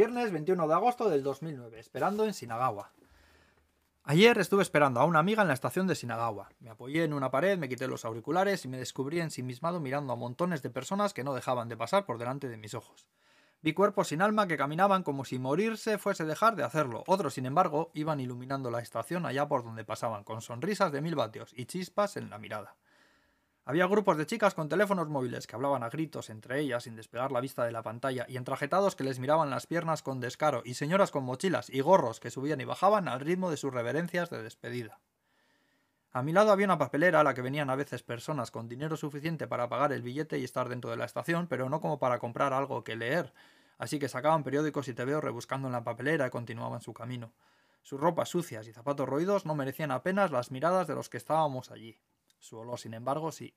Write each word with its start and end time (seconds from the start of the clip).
Viernes 0.00 0.32
21 0.32 0.66
de 0.66 0.72
agosto 0.72 1.10
del 1.10 1.22
2009, 1.22 1.78
esperando 1.78 2.24
en 2.24 2.30
Shinagawa. 2.30 2.90
Ayer 4.04 4.38
estuve 4.38 4.62
esperando 4.62 4.98
a 4.98 5.04
una 5.04 5.18
amiga 5.18 5.42
en 5.42 5.48
la 5.48 5.52
estación 5.52 5.86
de 5.86 5.94
Shinagawa. 5.94 6.48
Me 6.60 6.70
apoyé 6.70 7.04
en 7.04 7.12
una 7.12 7.30
pared, 7.30 7.58
me 7.58 7.68
quité 7.68 7.86
los 7.86 8.06
auriculares 8.06 8.64
y 8.64 8.68
me 8.68 8.78
descubrí 8.78 9.20
ensimismado 9.20 9.78
mirando 9.78 10.14
a 10.14 10.16
montones 10.16 10.62
de 10.62 10.70
personas 10.70 11.12
que 11.12 11.22
no 11.22 11.34
dejaban 11.34 11.68
de 11.68 11.76
pasar 11.76 12.06
por 12.06 12.16
delante 12.16 12.48
de 12.48 12.56
mis 12.56 12.72
ojos. 12.72 13.08
Vi 13.60 13.74
cuerpos 13.74 14.08
sin 14.08 14.22
alma 14.22 14.48
que 14.48 14.56
caminaban 14.56 15.02
como 15.02 15.26
si 15.26 15.38
morirse 15.38 15.98
fuese 15.98 16.24
dejar 16.24 16.56
de 16.56 16.64
hacerlo. 16.64 17.04
Otros, 17.06 17.34
sin 17.34 17.44
embargo, 17.44 17.90
iban 17.92 18.20
iluminando 18.20 18.70
la 18.70 18.80
estación 18.80 19.26
allá 19.26 19.48
por 19.48 19.64
donde 19.64 19.84
pasaban, 19.84 20.24
con 20.24 20.40
sonrisas 20.40 20.92
de 20.92 21.02
mil 21.02 21.14
vatios 21.14 21.52
y 21.54 21.66
chispas 21.66 22.16
en 22.16 22.30
la 22.30 22.38
mirada. 22.38 22.74
Había 23.70 23.86
grupos 23.86 24.16
de 24.16 24.26
chicas 24.26 24.54
con 24.54 24.68
teléfonos 24.68 25.08
móviles 25.08 25.46
que 25.46 25.54
hablaban 25.54 25.84
a 25.84 25.90
gritos 25.90 26.28
entre 26.28 26.58
ellas 26.58 26.82
sin 26.82 26.96
despegar 26.96 27.30
la 27.30 27.40
vista 27.40 27.64
de 27.64 27.70
la 27.70 27.84
pantalla 27.84 28.26
y 28.28 28.36
entrajetados 28.36 28.96
que 28.96 29.04
les 29.04 29.20
miraban 29.20 29.48
las 29.48 29.68
piernas 29.68 30.02
con 30.02 30.18
descaro 30.18 30.62
y 30.64 30.74
señoras 30.74 31.12
con 31.12 31.22
mochilas 31.22 31.70
y 31.70 31.80
gorros 31.80 32.18
que 32.18 32.32
subían 32.32 32.60
y 32.60 32.64
bajaban 32.64 33.06
al 33.06 33.20
ritmo 33.20 33.48
de 33.48 33.56
sus 33.56 33.72
reverencias 33.72 34.28
de 34.28 34.42
despedida. 34.42 34.98
A 36.10 36.24
mi 36.24 36.32
lado 36.32 36.50
había 36.50 36.66
una 36.66 36.78
papelera 36.78 37.20
a 37.20 37.22
la 37.22 37.32
que 37.32 37.42
venían 37.42 37.70
a 37.70 37.76
veces 37.76 38.02
personas 38.02 38.50
con 38.50 38.68
dinero 38.68 38.96
suficiente 38.96 39.46
para 39.46 39.68
pagar 39.68 39.92
el 39.92 40.02
billete 40.02 40.36
y 40.40 40.42
estar 40.42 40.68
dentro 40.68 40.90
de 40.90 40.96
la 40.96 41.04
estación, 41.04 41.46
pero 41.46 41.68
no 41.68 41.80
como 41.80 42.00
para 42.00 42.18
comprar 42.18 42.52
algo 42.52 42.82
que 42.82 42.96
leer, 42.96 43.32
así 43.78 44.00
que 44.00 44.08
sacaban 44.08 44.42
periódicos 44.42 44.88
y 44.88 44.94
te 44.94 45.04
veo 45.04 45.20
rebuscando 45.20 45.68
en 45.68 45.74
la 45.74 45.84
papelera 45.84 46.26
y 46.26 46.30
continuaban 46.30 46.80
su 46.80 46.92
camino. 46.92 47.32
Sus 47.84 48.00
ropas 48.00 48.30
sucias 48.30 48.66
y 48.66 48.72
zapatos 48.72 49.08
roídos 49.08 49.46
no 49.46 49.54
merecían 49.54 49.92
apenas 49.92 50.32
las 50.32 50.50
miradas 50.50 50.88
de 50.88 50.96
los 50.96 51.08
que 51.08 51.18
estábamos 51.18 51.70
allí. 51.70 52.00
Su 52.40 52.58
olor, 52.58 52.78
sin 52.78 52.94
embargo, 52.94 53.30
sí. 53.30 53.54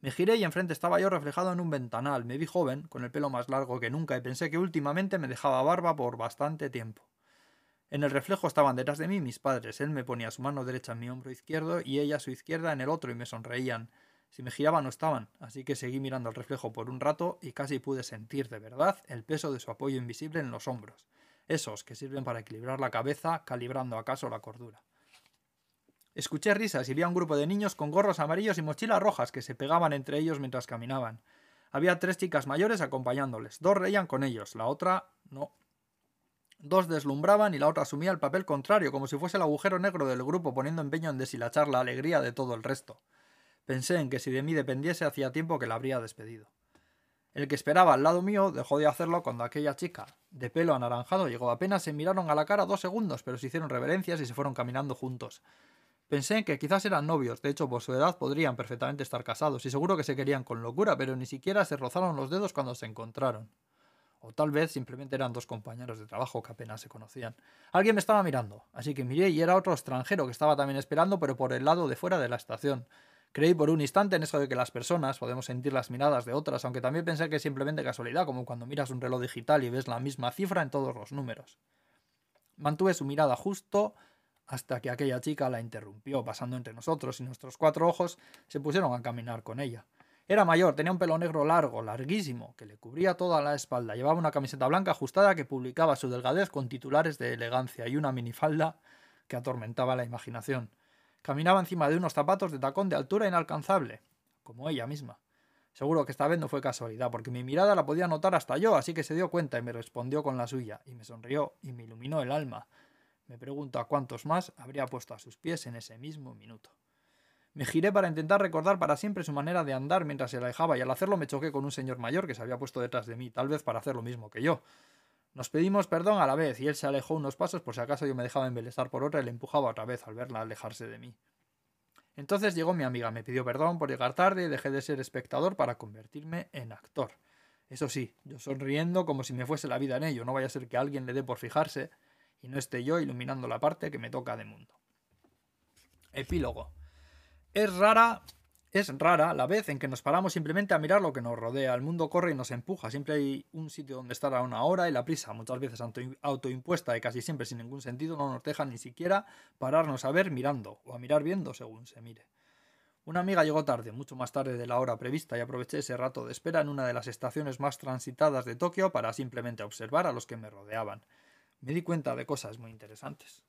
Me 0.00 0.10
giré 0.10 0.36
y 0.36 0.44
enfrente 0.44 0.72
estaba 0.72 0.98
yo 0.98 1.10
reflejado 1.10 1.52
en 1.52 1.60
un 1.60 1.68
ventanal. 1.68 2.24
Me 2.24 2.38
vi 2.38 2.46
joven, 2.46 2.82
con 2.88 3.04
el 3.04 3.10
pelo 3.10 3.28
más 3.28 3.48
largo 3.48 3.78
que 3.78 3.90
nunca, 3.90 4.16
y 4.16 4.20
pensé 4.20 4.50
que 4.50 4.58
últimamente 4.58 5.18
me 5.18 5.28
dejaba 5.28 5.62
barba 5.62 5.94
por 5.94 6.16
bastante 6.16 6.70
tiempo. 6.70 7.08
En 7.90 8.04
el 8.04 8.10
reflejo 8.10 8.46
estaban 8.46 8.74
detrás 8.74 8.96
de 8.98 9.06
mí 9.06 9.20
mis 9.20 9.38
padres. 9.38 9.80
Él 9.80 9.90
me 9.90 10.02
ponía 10.02 10.30
su 10.30 10.40
mano 10.40 10.64
derecha 10.64 10.92
en 10.92 11.00
mi 11.00 11.10
hombro 11.10 11.30
izquierdo 11.30 11.82
y 11.84 12.00
ella 12.00 12.18
su 12.18 12.30
izquierda 12.30 12.72
en 12.72 12.80
el 12.80 12.88
otro 12.88 13.12
y 13.12 13.14
me 13.14 13.26
sonreían. 13.26 13.90
Si 14.30 14.42
me 14.42 14.50
giraba 14.50 14.80
no 14.80 14.88
estaban, 14.88 15.28
así 15.40 15.62
que 15.62 15.76
seguí 15.76 16.00
mirando 16.00 16.30
el 16.30 16.34
reflejo 16.34 16.72
por 16.72 16.88
un 16.88 17.00
rato 17.00 17.38
y 17.42 17.52
casi 17.52 17.80
pude 17.80 18.02
sentir 18.02 18.48
de 18.48 18.60
verdad 18.60 18.96
el 19.08 19.24
peso 19.24 19.52
de 19.52 19.60
su 19.60 19.70
apoyo 19.70 19.98
invisible 19.98 20.40
en 20.40 20.50
los 20.50 20.68
hombros, 20.68 21.06
esos 21.48 21.84
que 21.84 21.94
sirven 21.94 22.24
para 22.24 22.40
equilibrar 22.40 22.80
la 22.80 22.90
cabeza, 22.90 23.44
calibrando 23.44 23.98
acaso 23.98 24.30
la 24.30 24.40
cordura. 24.40 24.80
Escuché 26.14 26.52
risas 26.52 26.88
y 26.88 26.94
vi 26.94 27.02
a 27.02 27.08
un 27.08 27.14
grupo 27.14 27.36
de 27.36 27.46
niños 27.46 27.74
con 27.74 27.90
gorros 27.90 28.20
amarillos 28.20 28.58
y 28.58 28.62
mochilas 28.62 29.00
rojas 29.00 29.32
que 29.32 29.40
se 29.40 29.54
pegaban 29.54 29.92
entre 29.92 30.18
ellos 30.18 30.40
mientras 30.40 30.66
caminaban. 30.66 31.22
Había 31.70 31.98
tres 31.98 32.18
chicas 32.18 32.46
mayores 32.46 32.82
acompañándoles. 32.82 33.60
Dos 33.60 33.76
reían 33.76 34.06
con 34.06 34.22
ellos, 34.22 34.54
la 34.54 34.66
otra 34.66 35.08
no. 35.30 35.52
Dos 36.58 36.86
deslumbraban 36.86 37.54
y 37.54 37.58
la 37.58 37.66
otra 37.66 37.84
asumía 37.84 38.10
el 38.10 38.20
papel 38.20 38.44
contrario, 38.44 38.92
como 38.92 39.06
si 39.06 39.16
fuese 39.16 39.38
el 39.38 39.42
agujero 39.42 39.78
negro 39.78 40.06
del 40.06 40.22
grupo, 40.22 40.54
poniendo 40.54 40.82
empeño 40.82 41.10
en 41.10 41.18
deshilachar 41.18 41.66
la 41.66 41.80
alegría 41.80 42.20
de 42.20 42.32
todo 42.32 42.54
el 42.54 42.62
resto. 42.62 43.00
Pensé 43.64 43.96
en 43.96 44.10
que 44.10 44.18
si 44.18 44.30
de 44.30 44.42
mí 44.42 44.52
dependiese 44.52 45.06
hacía 45.06 45.32
tiempo 45.32 45.58
que 45.58 45.66
la 45.66 45.76
habría 45.76 45.98
despedido. 45.98 46.50
El 47.34 47.48
que 47.48 47.54
esperaba 47.54 47.94
al 47.94 48.02
lado 48.02 48.20
mío 48.20 48.52
dejó 48.52 48.78
de 48.78 48.86
hacerlo 48.86 49.22
cuando 49.22 49.42
aquella 49.42 49.74
chica, 49.74 50.06
de 50.30 50.50
pelo 50.50 50.74
anaranjado, 50.74 51.28
llegó. 51.28 51.50
Apenas 51.50 51.82
se 51.82 51.94
miraron 51.94 52.30
a 52.30 52.34
la 52.34 52.44
cara 52.44 52.66
dos 52.66 52.80
segundos, 52.80 53.22
pero 53.22 53.38
se 53.38 53.46
hicieron 53.46 53.70
reverencias 53.70 54.20
y 54.20 54.26
se 54.26 54.34
fueron 54.34 54.52
caminando 54.52 54.94
juntos. 54.94 55.42
Pensé 56.12 56.36
en 56.36 56.44
que 56.44 56.58
quizás 56.58 56.84
eran 56.84 57.06
novios, 57.06 57.40
de 57.40 57.48
hecho 57.48 57.70
por 57.70 57.80
su 57.80 57.94
edad 57.94 58.18
podrían 58.18 58.54
perfectamente 58.54 59.02
estar 59.02 59.24
casados 59.24 59.64
y 59.64 59.70
seguro 59.70 59.96
que 59.96 60.04
se 60.04 60.14
querían 60.14 60.44
con 60.44 60.60
locura, 60.60 60.94
pero 60.98 61.16
ni 61.16 61.24
siquiera 61.24 61.64
se 61.64 61.78
rozaron 61.78 62.16
los 62.16 62.28
dedos 62.28 62.52
cuando 62.52 62.74
se 62.74 62.84
encontraron. 62.84 63.48
O 64.20 64.30
tal 64.34 64.50
vez 64.50 64.72
simplemente 64.72 65.16
eran 65.16 65.32
dos 65.32 65.46
compañeros 65.46 65.98
de 65.98 66.06
trabajo 66.06 66.42
que 66.42 66.52
apenas 66.52 66.82
se 66.82 66.90
conocían. 66.90 67.34
Alguien 67.72 67.94
me 67.94 68.00
estaba 68.00 68.22
mirando, 68.22 68.66
así 68.74 68.92
que 68.92 69.04
miré 69.04 69.30
y 69.30 69.40
era 69.40 69.56
otro 69.56 69.72
extranjero 69.72 70.26
que 70.26 70.32
estaba 70.32 70.54
también 70.54 70.76
esperando, 70.76 71.18
pero 71.18 71.34
por 71.34 71.54
el 71.54 71.64
lado 71.64 71.88
de 71.88 71.96
fuera 71.96 72.18
de 72.18 72.28
la 72.28 72.36
estación. 72.36 72.86
Creí 73.32 73.54
por 73.54 73.70
un 73.70 73.80
instante 73.80 74.16
en 74.16 74.22
eso 74.22 74.38
de 74.38 74.48
que 74.48 74.54
las 74.54 74.70
personas 74.70 75.18
podemos 75.18 75.46
sentir 75.46 75.72
las 75.72 75.90
miradas 75.90 76.26
de 76.26 76.34
otras, 76.34 76.62
aunque 76.66 76.82
también 76.82 77.06
pensé 77.06 77.30
que 77.30 77.36
es 77.36 77.42
simplemente 77.42 77.82
casualidad, 77.82 78.26
como 78.26 78.44
cuando 78.44 78.66
miras 78.66 78.90
un 78.90 79.00
reloj 79.00 79.22
digital 79.22 79.64
y 79.64 79.70
ves 79.70 79.88
la 79.88 79.98
misma 79.98 80.30
cifra 80.30 80.60
en 80.60 80.68
todos 80.68 80.94
los 80.94 81.10
números. 81.10 81.58
Mantuve 82.58 82.92
su 82.92 83.06
mirada 83.06 83.34
justo 83.34 83.94
hasta 84.52 84.82
que 84.82 84.90
aquella 84.90 85.18
chica 85.18 85.48
la 85.48 85.62
interrumpió, 85.62 86.22
pasando 86.22 86.58
entre 86.58 86.74
nosotros, 86.74 87.18
y 87.20 87.22
nuestros 87.22 87.56
cuatro 87.56 87.88
ojos 87.88 88.18
se 88.48 88.60
pusieron 88.60 88.92
a 88.92 89.00
caminar 89.00 89.42
con 89.42 89.60
ella. 89.60 89.86
Era 90.28 90.44
mayor, 90.44 90.74
tenía 90.74 90.92
un 90.92 90.98
pelo 90.98 91.16
negro 91.16 91.46
largo, 91.46 91.80
larguísimo, 91.80 92.54
que 92.58 92.66
le 92.66 92.76
cubría 92.76 93.14
toda 93.14 93.40
la 93.40 93.54
espalda. 93.54 93.96
Llevaba 93.96 94.18
una 94.18 94.30
camiseta 94.30 94.66
blanca 94.66 94.90
ajustada 94.90 95.34
que 95.34 95.46
publicaba 95.46 95.96
su 95.96 96.10
delgadez 96.10 96.50
con 96.50 96.68
titulares 96.68 97.16
de 97.16 97.32
elegancia 97.32 97.88
y 97.88 97.96
una 97.96 98.12
minifalda 98.12 98.76
que 99.26 99.36
atormentaba 99.36 99.96
la 99.96 100.04
imaginación. 100.04 100.68
Caminaba 101.22 101.58
encima 101.58 101.88
de 101.88 101.96
unos 101.96 102.12
zapatos 102.12 102.52
de 102.52 102.58
tacón 102.58 102.90
de 102.90 102.96
altura 102.96 103.26
inalcanzable, 103.26 104.02
como 104.42 104.68
ella 104.68 104.86
misma. 104.86 105.18
Seguro 105.72 106.04
que 106.04 106.12
esta 106.12 106.28
vez 106.28 106.38
no 106.38 106.48
fue 106.48 106.60
casualidad, 106.60 107.10
porque 107.10 107.30
mi 107.30 107.42
mirada 107.42 107.74
la 107.74 107.86
podía 107.86 108.06
notar 108.06 108.34
hasta 108.34 108.58
yo, 108.58 108.76
así 108.76 108.92
que 108.92 109.02
se 109.02 109.14
dio 109.14 109.30
cuenta 109.30 109.56
y 109.56 109.62
me 109.62 109.72
respondió 109.72 110.22
con 110.22 110.36
la 110.36 110.46
suya, 110.46 110.82
y 110.84 110.94
me 110.94 111.04
sonrió 111.04 111.54
y 111.62 111.72
me 111.72 111.84
iluminó 111.84 112.20
el 112.20 112.30
alma. 112.30 112.66
Me 113.32 113.38
pregunto 113.38 113.78
a 113.78 113.88
cuántos 113.88 114.26
más 114.26 114.52
habría 114.58 114.84
puesto 114.84 115.14
a 115.14 115.18
sus 115.18 115.38
pies 115.38 115.64
en 115.66 115.74
ese 115.74 115.96
mismo 115.96 116.34
minuto. 116.34 116.68
Me 117.54 117.64
giré 117.64 117.90
para 117.90 118.06
intentar 118.06 118.42
recordar 118.42 118.78
para 118.78 118.98
siempre 118.98 119.24
su 119.24 119.32
manera 119.32 119.64
de 119.64 119.72
andar 119.72 120.04
mientras 120.04 120.32
se 120.32 120.36
alejaba 120.36 120.76
y 120.76 120.82
al 120.82 120.90
hacerlo 120.90 121.16
me 121.16 121.26
choqué 121.26 121.50
con 121.50 121.64
un 121.64 121.72
señor 121.72 121.96
mayor 121.96 122.26
que 122.26 122.34
se 122.34 122.42
había 122.42 122.58
puesto 122.58 122.82
detrás 122.82 123.06
de 123.06 123.16
mí, 123.16 123.30
tal 123.30 123.48
vez 123.48 123.62
para 123.62 123.78
hacer 123.78 123.96
lo 123.96 124.02
mismo 124.02 124.28
que 124.28 124.42
yo. 124.42 124.60
Nos 125.32 125.48
pedimos 125.48 125.86
perdón 125.86 126.20
a 126.20 126.26
la 126.26 126.34
vez 126.34 126.60
y 126.60 126.68
él 126.68 126.74
se 126.74 126.86
alejó 126.86 127.14
unos 127.14 127.36
pasos 127.36 127.62
por 127.62 127.74
si 127.74 127.80
acaso 127.80 128.04
yo 128.06 128.14
me 128.14 128.22
dejaba 128.22 128.46
embelesar 128.46 128.90
por 128.90 129.02
otra 129.02 129.22
y 129.22 129.24
le 129.24 129.30
empujaba 129.30 129.70
otra 129.70 129.86
vez 129.86 130.06
al 130.06 130.14
verla 130.14 130.42
alejarse 130.42 130.86
de 130.86 130.98
mí. 130.98 131.14
Entonces 132.16 132.54
llegó 132.54 132.74
mi 132.74 132.84
amiga, 132.84 133.10
me 133.12 133.24
pidió 133.24 133.46
perdón 133.46 133.78
por 133.78 133.88
llegar 133.88 134.12
tarde 134.12 134.44
y 134.44 134.48
dejé 134.48 134.70
de 134.70 134.82
ser 134.82 135.00
espectador 135.00 135.56
para 135.56 135.78
convertirme 135.78 136.50
en 136.52 136.70
actor. 136.70 137.12
Eso 137.70 137.88
sí, 137.88 138.14
yo 138.24 138.38
sonriendo 138.38 139.06
como 139.06 139.24
si 139.24 139.32
me 139.32 139.46
fuese 139.46 139.68
la 139.68 139.78
vida 139.78 139.96
en 139.96 140.02
ello, 140.02 140.26
no 140.26 140.34
vaya 140.34 140.48
a 140.48 140.50
ser 140.50 140.68
que 140.68 140.76
alguien 140.76 141.06
le 141.06 141.14
dé 141.14 141.22
por 141.22 141.38
fijarse 141.38 141.88
y 142.42 142.48
no 142.48 142.58
esté 142.58 142.84
yo 142.84 143.00
iluminando 143.00 143.48
la 143.48 143.60
parte 143.60 143.90
que 143.90 143.98
me 143.98 144.10
toca 144.10 144.36
de 144.36 144.44
mundo. 144.44 144.74
Epílogo. 146.12 146.70
Es 147.54 147.72
rara, 147.74 148.22
es 148.72 148.88
rara 148.98 149.32
la 149.32 149.46
vez 149.46 149.68
en 149.68 149.78
que 149.78 149.88
nos 149.88 150.02
paramos 150.02 150.32
simplemente 150.32 150.74
a 150.74 150.78
mirar 150.78 151.00
lo 151.00 151.12
que 151.12 151.22
nos 151.22 151.38
rodea. 151.38 151.74
El 151.74 151.82
mundo 151.82 152.10
corre 152.10 152.32
y 152.32 152.34
nos 152.34 152.50
empuja. 152.50 152.90
Siempre 152.90 153.14
hay 153.14 153.46
un 153.52 153.70
sitio 153.70 153.96
donde 153.96 154.12
estar 154.12 154.34
a 154.34 154.42
una 154.42 154.64
hora 154.64 154.88
y 154.88 154.92
la 154.92 155.04
prisa, 155.04 155.32
muchas 155.32 155.60
veces 155.60 155.80
autoimpuesta 156.20 156.96
y 156.96 157.00
casi 157.00 157.22
siempre 157.22 157.46
sin 157.46 157.58
ningún 157.58 157.80
sentido, 157.80 158.16
no 158.16 158.32
nos 158.32 158.42
deja 158.42 158.64
ni 158.64 158.78
siquiera 158.78 159.24
pararnos 159.58 160.04
a 160.04 160.10
ver 160.10 160.30
mirando 160.30 160.80
o 160.84 160.94
a 160.94 160.98
mirar 160.98 161.22
viendo 161.22 161.54
según 161.54 161.86
se 161.86 162.00
mire. 162.00 162.26
Una 163.04 163.20
amiga 163.20 163.42
llegó 163.42 163.64
tarde, 163.64 163.90
mucho 163.90 164.14
más 164.14 164.30
tarde 164.30 164.56
de 164.56 164.66
la 164.66 164.78
hora 164.78 164.96
prevista, 164.96 165.36
y 165.36 165.40
aproveché 165.40 165.78
ese 165.78 165.96
rato 165.96 166.24
de 166.24 166.30
espera 166.30 166.60
en 166.60 166.68
una 166.68 166.86
de 166.86 166.92
las 166.92 167.08
estaciones 167.08 167.58
más 167.58 167.78
transitadas 167.78 168.44
de 168.44 168.54
Tokio 168.54 168.92
para 168.92 169.12
simplemente 169.12 169.64
observar 169.64 170.06
a 170.06 170.12
los 170.12 170.24
que 170.24 170.36
me 170.36 170.50
rodeaban 170.50 171.02
me 171.62 171.72
di 171.72 171.82
cuenta 171.82 172.14
de 172.14 172.26
cosas 172.26 172.58
muy 172.58 172.70
interesantes. 172.70 173.42